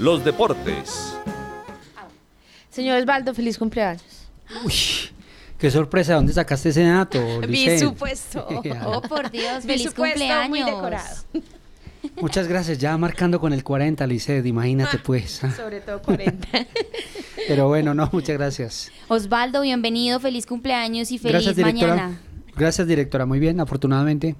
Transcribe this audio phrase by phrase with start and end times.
[0.00, 1.14] los deportes.
[2.70, 4.02] Señor Osvaldo, feliz cumpleaños.
[4.64, 4.72] Uy,
[5.58, 7.20] qué sorpresa, ¿dónde sacaste ese dato?
[7.46, 8.46] Mi supuesto.
[8.86, 10.48] Oh, por Dios, feliz supuesto cumpleaños.
[10.48, 11.16] muy decorado.
[12.20, 15.42] Muchas gracias, ya marcando con el 40, Lisset, imagínate pues.
[15.56, 16.48] Sobre todo 40.
[17.46, 18.90] Pero bueno, no, muchas gracias.
[19.08, 21.94] Osvaldo, bienvenido, feliz cumpleaños y feliz Gracias, directora.
[21.96, 22.20] mañana.
[22.56, 23.26] Gracias, directora.
[23.26, 24.34] Muy bien, afortunadamente.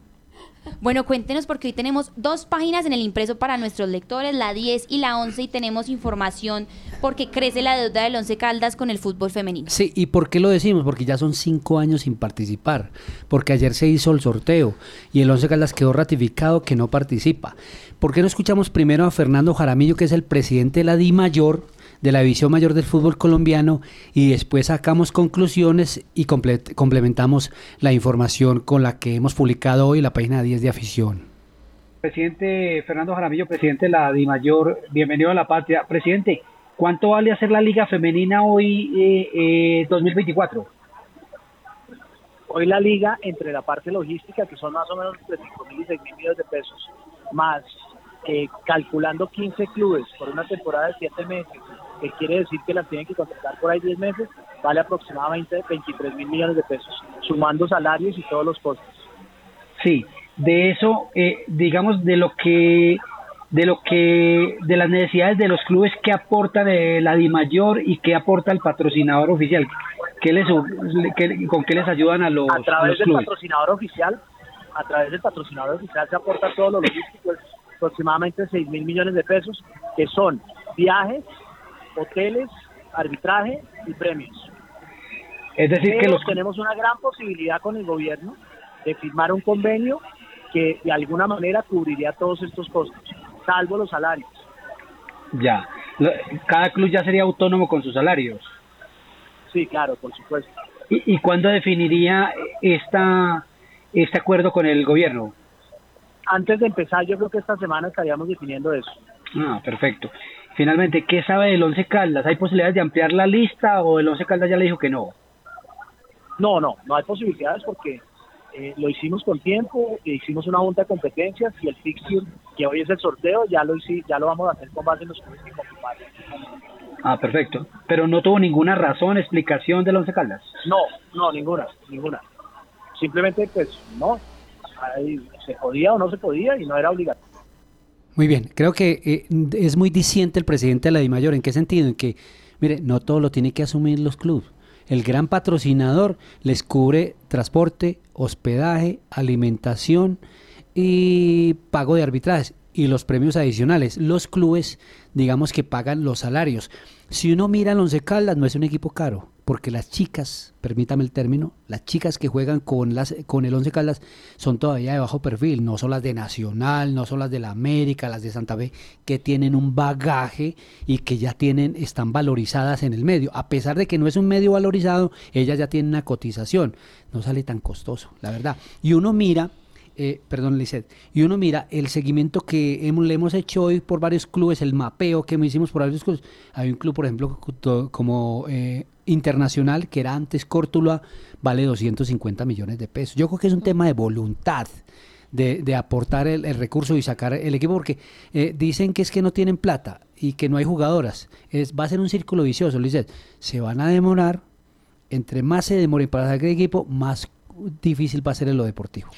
[0.81, 4.87] Bueno, cuéntenos porque hoy tenemos dos páginas en el impreso para nuestros lectores, la 10
[4.89, 6.67] y la 11, y tenemos información
[7.01, 9.71] porque crece la deuda del Once Caldas con el fútbol femenino.
[9.71, 10.85] Sí, ¿y por qué lo decimos?
[10.85, 12.91] Porque ya son cinco años sin participar.
[13.29, 14.75] Porque ayer se hizo el sorteo
[15.13, 17.57] y el Once Caldas quedó ratificado que no participa.
[17.99, 21.13] ¿Por qué no escuchamos primero a Fernando Jaramillo, que es el presidente de la Di
[21.13, 21.67] Mayor,
[22.01, 23.81] de la División Mayor del Fútbol Colombiano,
[24.15, 29.99] y después sacamos conclusiones y comple- complementamos la información con la que hemos publicado hoy
[29.99, 31.23] en la página 10 de Afición?
[32.01, 35.85] Presidente Fernando Jaramillo, presidente de la DIMAYOR, bienvenido a la patria.
[35.87, 36.41] Presidente,
[36.77, 40.67] ¿cuánto vale hacer la Liga Femenina hoy eh, eh, 2024?
[42.53, 45.83] Hoy la liga, entre la parte logística, que son más o menos entre 5 mil
[45.83, 46.89] y 6 mil millones de pesos,
[47.33, 47.63] más
[48.27, 51.53] eh, calculando 15 clubes por una temporada de 7 meses,
[52.01, 54.29] que quiere decir que las tienen que contratar por ahí 10 meses,
[54.63, 58.87] vale aproximadamente 23 mil millones de pesos, sumando salarios y todos los costos.
[59.83, 60.05] Sí,
[60.37, 62.97] de eso, eh, digamos, de lo que,
[63.51, 67.99] de lo que, de las necesidades de los clubes que aporta de la DIMAYOR y
[67.99, 69.67] que aporta el patrocinador oficial,
[70.21, 70.47] ¿qué les,
[71.17, 73.25] qué- ¿con qué les ayudan a los, a a través los del clubes?
[73.27, 74.21] patrocinador oficial,
[74.75, 77.33] a través del patrocinador oficial se aporta todo lo logístico,
[77.77, 79.65] aproximadamente 6 mil millones de pesos,
[79.97, 80.41] que son
[80.77, 81.25] viajes,
[81.97, 82.49] hoteles,
[82.93, 84.51] arbitraje y premios.
[85.57, 88.37] Es decir, que los, tenemos una gran posibilidad con el gobierno
[88.85, 90.01] de firmar un convenio
[90.53, 93.01] que de alguna manera cubriría todos estos costos,
[93.47, 94.29] salvo los salarios.
[95.33, 95.69] ya,
[96.47, 98.41] cada club ya sería autónomo con sus salarios.
[99.53, 100.51] Sí, claro, por supuesto.
[100.89, 103.45] ¿Y, y cuándo definiría esta,
[103.93, 105.35] este acuerdo con el gobierno?
[106.27, 108.91] Antes de empezar, yo creo que esta semana estaríamos definiendo eso.
[109.37, 110.11] Ah, perfecto.
[110.57, 112.27] Finalmente, ¿qué sabe del Once Caldas?
[112.27, 115.11] ¿Hay posibilidades de ampliar la lista o el Once Caldas ya le dijo que no?
[116.39, 118.01] No, no, no hay posibilidades porque
[118.55, 122.81] eh, lo hicimos con tiempo, hicimos una junta de competencias y el fixture, que hoy
[122.81, 125.21] es el sorteo, ya lo hici- ya lo vamos a hacer con base en los
[125.21, 126.03] clubes que confirmaron.
[127.05, 127.67] Ah, perfecto.
[127.87, 130.43] Pero no tuvo ninguna razón, explicación del Once Caldas.
[130.67, 130.79] No,
[131.15, 132.21] no, ninguna, ninguna.
[132.99, 134.21] Simplemente, pues, no,
[134.97, 137.30] ahí se podía o no se podía y no era obligatorio.
[138.17, 141.35] Muy bien, creo que eh, es muy diciente el presidente de la DIMAYOR.
[141.35, 141.89] ¿En qué sentido?
[141.89, 142.17] En que,
[142.61, 144.51] mire, no todo lo tiene que asumir los clubes.
[144.89, 150.19] El gran patrocinador les cubre transporte, hospedaje, alimentación
[150.75, 153.97] y pago de arbitrajes y los premios adicionales.
[153.97, 154.81] Los clubes,
[155.15, 156.71] digamos que pagan los salarios.
[157.09, 161.03] Si uno mira al Once Caldas, no es un equipo caro, porque las chicas, permítame
[161.03, 164.01] el término, las chicas que juegan con, las, con el Once Caldas
[164.37, 167.51] son todavía de bajo perfil, no son las de Nacional, no son las de la
[167.51, 168.71] América, las de Santa Fe,
[169.05, 170.55] que tienen un bagaje
[170.87, 173.33] y que ya tienen, están valorizadas en el medio.
[173.35, 176.77] A pesar de que no es un medio valorizado, ellas ya tienen una cotización.
[177.13, 178.57] No sale tan costoso, la verdad.
[178.83, 179.51] Y uno mira
[180.03, 184.27] eh, perdón, Lisset, y uno mira el seguimiento que le hemos hecho hoy por varios
[184.27, 186.23] clubes, el mapeo que hicimos por varios clubes.
[186.55, 191.03] Hay un club, por ejemplo, co- como eh, Internacional, que era antes Córtula,
[191.43, 193.15] vale 250 millones de pesos.
[193.15, 194.67] Yo creo que es un tema de voluntad.
[195.33, 197.99] De, de aportar el, recurso y sacar el equipo, porque
[198.33, 201.29] eh, dicen que es que no tienen plata y que no hay jugadoras.
[201.79, 203.09] Va a ser un círculo vicioso, Lisset.
[203.39, 204.43] Se van a demorar,
[205.09, 207.29] entre más se demoren para sacar el equipo, más
[207.83, 209.09] difícil va a ser en lo deportivo.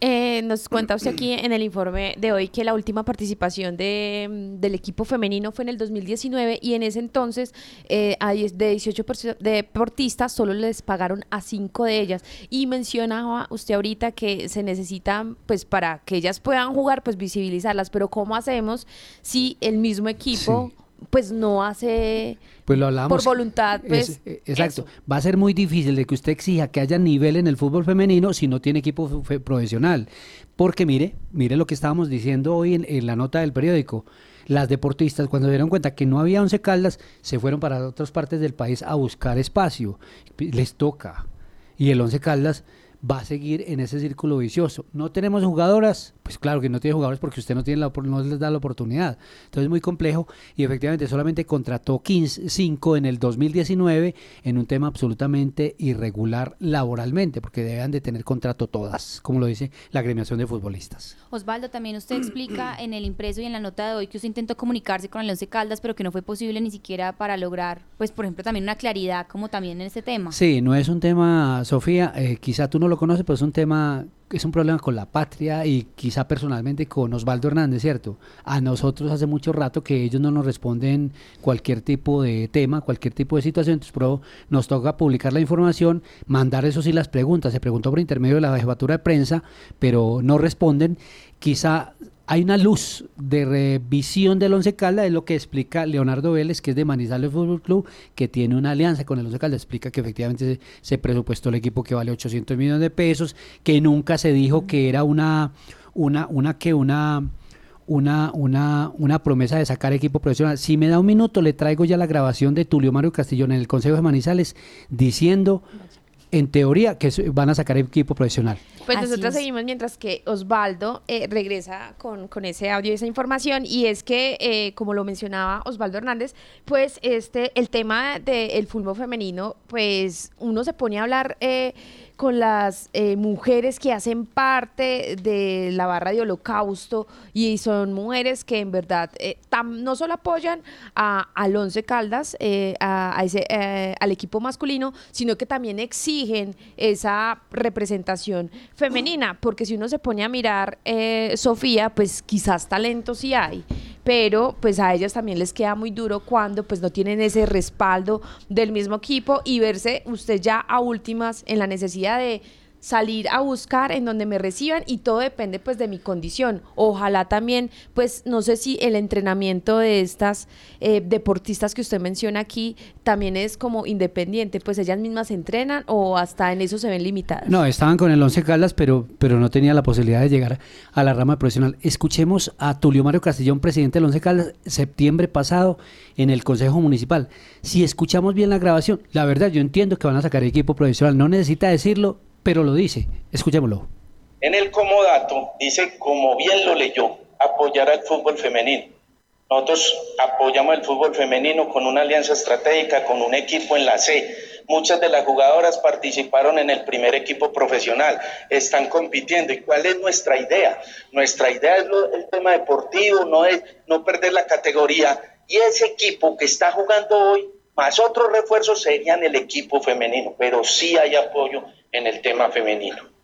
[0.00, 4.28] Eh, nos cuenta usted aquí en el informe de hoy que la última participación de,
[4.30, 7.54] mm, del equipo femenino fue en el 2019 y en ese entonces
[7.88, 12.22] eh, a de 18 perso- deportistas solo les pagaron a 5 de ellas.
[12.50, 17.90] Y mencionaba usted ahorita que se necesitan, pues para que ellas puedan jugar, pues visibilizarlas.
[17.90, 18.86] Pero ¿cómo hacemos
[19.22, 20.72] si el mismo equipo...
[21.10, 23.10] Pues no hace Pues lo hablamos.
[23.10, 24.82] por voluntad, pues Es- eh, exacto.
[24.82, 25.02] eso.
[25.10, 27.84] Va a ser muy difícil de que usted exija que haya nivel en el fútbol
[27.84, 30.08] femenino si no tiene equipo fe- fe- profesional.
[30.56, 34.04] Porque mire, mire lo que estábamos diciendo hoy en, en la nota del periódico.
[34.46, 38.10] Las deportistas, cuando se dieron cuenta que no había once caldas, se fueron para otras
[38.10, 39.98] partes del país a buscar espacio.
[40.38, 41.26] Les toca.
[41.76, 42.64] Y el once caldas
[43.10, 44.86] va a seguir en ese círculo vicioso.
[44.92, 48.22] No tenemos jugadoras, pues claro que no tiene jugadores porque usted no, tiene la, no
[48.22, 49.18] les da la oportunidad.
[49.44, 50.26] Entonces es muy complejo
[50.56, 57.42] y efectivamente solamente contrató 15, 5 en el 2019 en un tema absolutamente irregular laboralmente,
[57.42, 61.18] porque deben de tener contrato todas, como lo dice la agremiación de futbolistas.
[61.28, 64.28] Osvaldo, también usted explica en el impreso y en la nota de hoy que usted
[64.28, 67.82] intentó comunicarse con el Once Caldas, pero que no fue posible ni siquiera para lograr,
[67.98, 70.32] pues por ejemplo, también una claridad como también en este tema.
[70.32, 73.52] Sí, no es un tema, Sofía, eh, quizá tú no lo conoces, pero es un
[73.52, 78.18] tema es un problema con la patria y quizá personalmente con Osvaldo Hernández, ¿cierto?
[78.44, 83.14] A nosotros hace mucho rato que ellos no nos responden cualquier tipo de tema, cualquier
[83.14, 84.20] tipo de situación, entonces pero
[84.50, 88.40] nos toca publicar la información, mandar eso sí las preguntas, se preguntó por intermedio de
[88.40, 89.44] la jefatura de prensa,
[89.78, 90.98] pero no responden,
[91.38, 91.94] quizá
[92.26, 96.70] hay una luz de revisión del Once Caldas, es lo que explica Leonardo Vélez, que
[96.70, 100.00] es de Manizales Fútbol Club, que tiene una alianza con el Once Caldas, explica que
[100.00, 104.66] efectivamente se, presupuestó el equipo que vale 800 millones de pesos, que nunca se dijo
[104.66, 105.52] que era una,
[105.92, 107.28] una, una, que una,
[107.86, 110.56] una, una, una promesa de sacar equipo profesional.
[110.56, 113.60] Si me da un minuto, le traigo ya la grabación de Tulio Mario Castillón en
[113.60, 114.56] el Consejo de Manizales
[114.88, 115.62] diciendo
[116.34, 118.58] en teoría que van a sacar equipo profesional.
[118.86, 123.64] Pues nosotros seguimos mientras que Osvaldo eh, regresa con, con, ese audio y esa información
[123.64, 126.34] y es que, eh, como lo mencionaba Osvaldo Hernández,
[126.64, 131.36] pues este, el tema del fútbol femenino, pues uno se pone a hablar...
[131.40, 131.72] Eh,
[132.16, 138.44] con las eh, mujeres que hacen parte de la barra de holocausto y son mujeres
[138.44, 140.62] que en verdad eh, no solo apoyan
[140.94, 143.44] a, al Once Caldas, eh, a, ese,
[143.98, 150.24] al equipo masculino, sino que también exigen esa representación femenina, porque si uno se pone
[150.24, 150.78] a mirar,
[151.34, 153.64] Sofía, pues quizás talento sí hay,
[154.04, 158.22] pero pues a ellas también les queda muy duro cuando pues no tienen ese respaldo
[158.48, 162.42] del mismo equipo y verse usted ya a últimas en la necesidad de
[162.84, 166.60] salir a buscar en donde me reciban y todo depende pues de mi condición.
[166.74, 170.48] Ojalá también pues no sé si el entrenamiento de estas
[170.80, 176.18] eh, deportistas que usted menciona aquí también es como independiente, pues ellas mismas entrenan o
[176.18, 177.48] hasta en eso se ven limitadas.
[177.48, 180.58] No, estaban con el Once Caldas pero, pero no tenía la posibilidad de llegar
[180.92, 181.78] a la rama profesional.
[181.80, 185.78] Escuchemos a Tulio Mario Castellón, presidente del Once Caldas, septiembre pasado
[186.18, 187.30] en el Consejo Municipal.
[187.62, 191.16] Si escuchamos bien la grabación, la verdad yo entiendo que van a sacar equipo profesional,
[191.16, 193.08] no necesita decirlo, pero lo dice.
[193.32, 193.88] Escuchémoslo.
[194.40, 198.92] En el comodato dice, como bien lo leyó, apoyar al fútbol femenino.
[199.50, 204.36] Nosotros apoyamos el fútbol femenino con una alianza estratégica, con un equipo en la C.
[204.66, 208.20] Muchas de las jugadoras participaron en el primer equipo profesional,
[208.50, 209.52] están compitiendo.
[209.52, 210.80] ¿Y cuál es nuestra idea?
[211.12, 215.20] Nuestra idea es el tema deportivo, no es no perder la categoría.
[215.46, 220.64] Y ese equipo que está jugando hoy, más otros refuerzos serían el equipo femenino, pero
[220.64, 221.64] sí hay apoyo
[221.94, 223.14] en el tema femenino.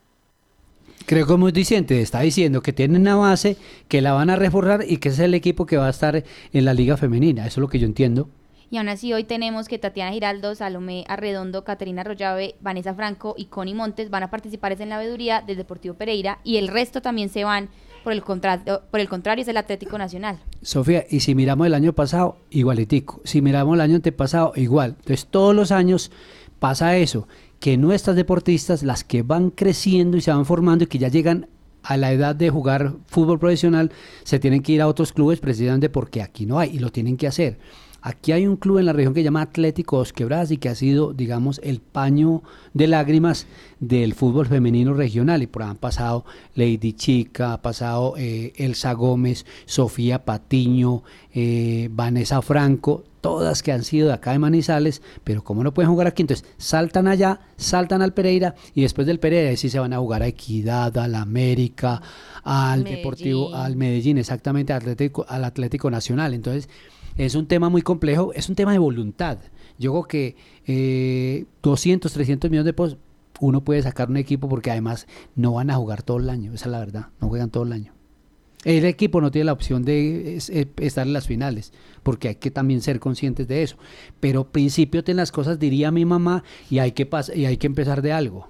[1.06, 3.56] Creo que muy diciente, está diciendo que tienen una base,
[3.88, 6.22] que la van a reforzar y que es el equipo que va a estar
[6.52, 7.46] en la liga femenina.
[7.46, 8.28] Eso es lo que yo entiendo.
[8.70, 13.46] Y aún así hoy tenemos que Tatiana Giraldo, Salomé Arredondo, Caterina Rollave, Vanessa Franco y
[13.46, 17.28] Connie Montes van a participar en la veeduría del Deportivo Pereira y el resto también
[17.28, 17.70] se van
[18.04, 20.38] por el, contrato, por el contrario es el Atlético Nacional.
[20.62, 23.20] Sofía, y si miramos el año pasado, igualitico.
[23.24, 24.94] Si miramos el año antepasado, igual.
[25.00, 26.12] Entonces todos los años
[26.60, 27.26] pasa eso
[27.60, 31.46] que nuestras deportistas, las que van creciendo y se van formando y que ya llegan
[31.82, 33.92] a la edad de jugar fútbol profesional,
[34.24, 37.16] se tienen que ir a otros clubes precisamente porque aquí no hay y lo tienen
[37.16, 37.58] que hacer.
[38.02, 40.68] Aquí hay un club en la región que se llama Atlético Dos Quebradas y que
[40.68, 42.42] ha sido, digamos, el paño
[42.72, 43.46] de lágrimas
[43.78, 45.42] del fútbol femenino regional.
[45.42, 46.24] Y por ahí han pasado
[46.54, 51.02] Lady Chica, ha pasado eh, Elsa Gómez, Sofía Patiño,
[51.34, 55.90] eh, Vanessa Franco, todas que han sido de acá de Manizales, pero como no pueden
[55.90, 59.92] jugar aquí, entonces saltan allá, saltan al Pereira y después del Pereira sí se van
[59.92, 62.00] a jugar a Equidad, al América,
[62.42, 66.34] al Deportivo, al Medellín, exactamente, al Atlético, al Atlético Nacional.
[66.34, 66.68] Entonces
[67.26, 69.38] es un tema muy complejo, es un tema de voluntad.
[69.78, 70.36] Yo creo que
[70.66, 72.96] eh, 200, 300 millones de pesos,
[73.40, 76.66] uno puede sacar un equipo porque además no van a jugar todo el año, esa
[76.66, 77.92] es la verdad, no juegan todo el año.
[78.64, 81.72] El equipo no tiene la opción de eh, estar en las finales,
[82.02, 83.76] porque hay que también ser conscientes de eso.
[84.18, 88.02] Pero principio tienen las cosas, diría mi mamá, y hay que, y hay que empezar
[88.02, 88.48] de algo.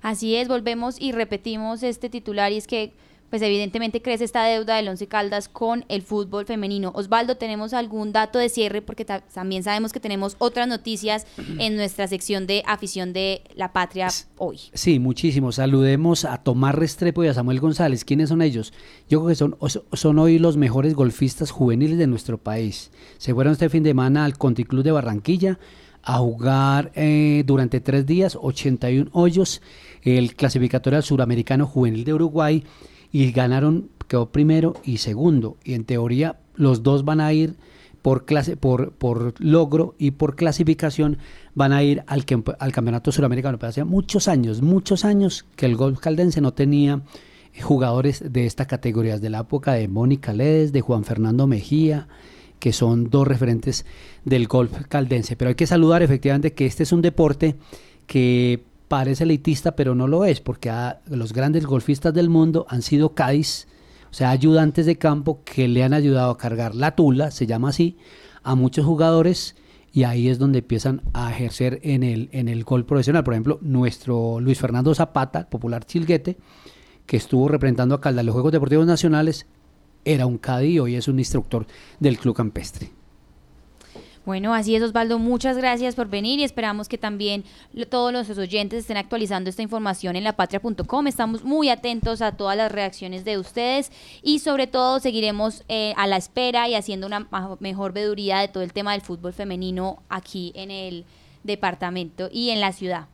[0.00, 2.92] Así es, volvemos y repetimos este titular, y es que
[3.32, 6.92] pues evidentemente crece esta deuda del Once Caldas con el fútbol femenino.
[6.94, 8.82] Osvaldo, ¿tenemos algún dato de cierre?
[8.82, 11.26] Porque también sabemos que tenemos otras noticias
[11.58, 14.58] en nuestra sección de afición de la patria hoy.
[14.74, 15.50] Sí, muchísimo.
[15.50, 18.04] Saludemos a Tomás Restrepo y a Samuel González.
[18.04, 18.74] ¿Quiénes son ellos?
[19.08, 19.56] Yo creo que son,
[19.94, 22.90] son hoy los mejores golfistas juveniles de nuestro país.
[23.16, 25.58] Se fueron este fin de semana al Conti Club de Barranquilla
[26.02, 29.62] a jugar eh, durante tres días, 81 hoyos,
[30.02, 32.64] el clasificatorio al suramericano juvenil de Uruguay
[33.12, 35.58] y ganaron, quedó primero y segundo.
[35.62, 37.56] Y en teoría los dos van a ir
[38.00, 41.18] por, clase, por, por logro y por clasificación
[41.54, 43.58] van a ir al, Campeonato Suramericano.
[43.58, 47.02] Pero hace muchos años, muchos años que el golf caldense no tenía
[47.62, 52.08] jugadores de esta categoría, de la época de Mónica Ledes, de Juan Fernando Mejía,
[52.58, 53.84] que son dos referentes
[54.24, 55.36] del golf caldense.
[55.36, 57.56] Pero hay que saludar efectivamente que este es un deporte
[58.06, 60.70] que parece elitista, pero no lo es, porque
[61.06, 63.66] los grandes golfistas del mundo han sido Cádiz,
[64.10, 67.70] o sea, ayudantes de campo que le han ayudado a cargar la tula, se llama
[67.70, 67.96] así,
[68.42, 69.56] a muchos jugadores
[69.94, 73.24] y ahí es donde empiezan a ejercer en el, en el gol profesional.
[73.24, 76.36] Por ejemplo, nuestro Luis Fernando Zapata, popular chilguete,
[77.06, 79.46] que estuvo representando a Caldas en los Juegos Deportivos Nacionales,
[80.04, 81.66] era un cadí y hoy es un instructor
[81.98, 82.90] del Club Campestre.
[84.24, 85.18] Bueno, así es, Osvaldo.
[85.18, 87.44] Muchas gracias por venir y esperamos que también
[87.90, 91.06] todos los oyentes estén actualizando esta información en lapatria.com.
[91.08, 93.90] Estamos muy atentos a todas las reacciones de ustedes
[94.22, 97.26] y sobre todo seguiremos eh, a la espera y haciendo una
[97.58, 101.04] mejor veduría de todo el tema del fútbol femenino aquí en el
[101.42, 103.11] departamento y en la ciudad.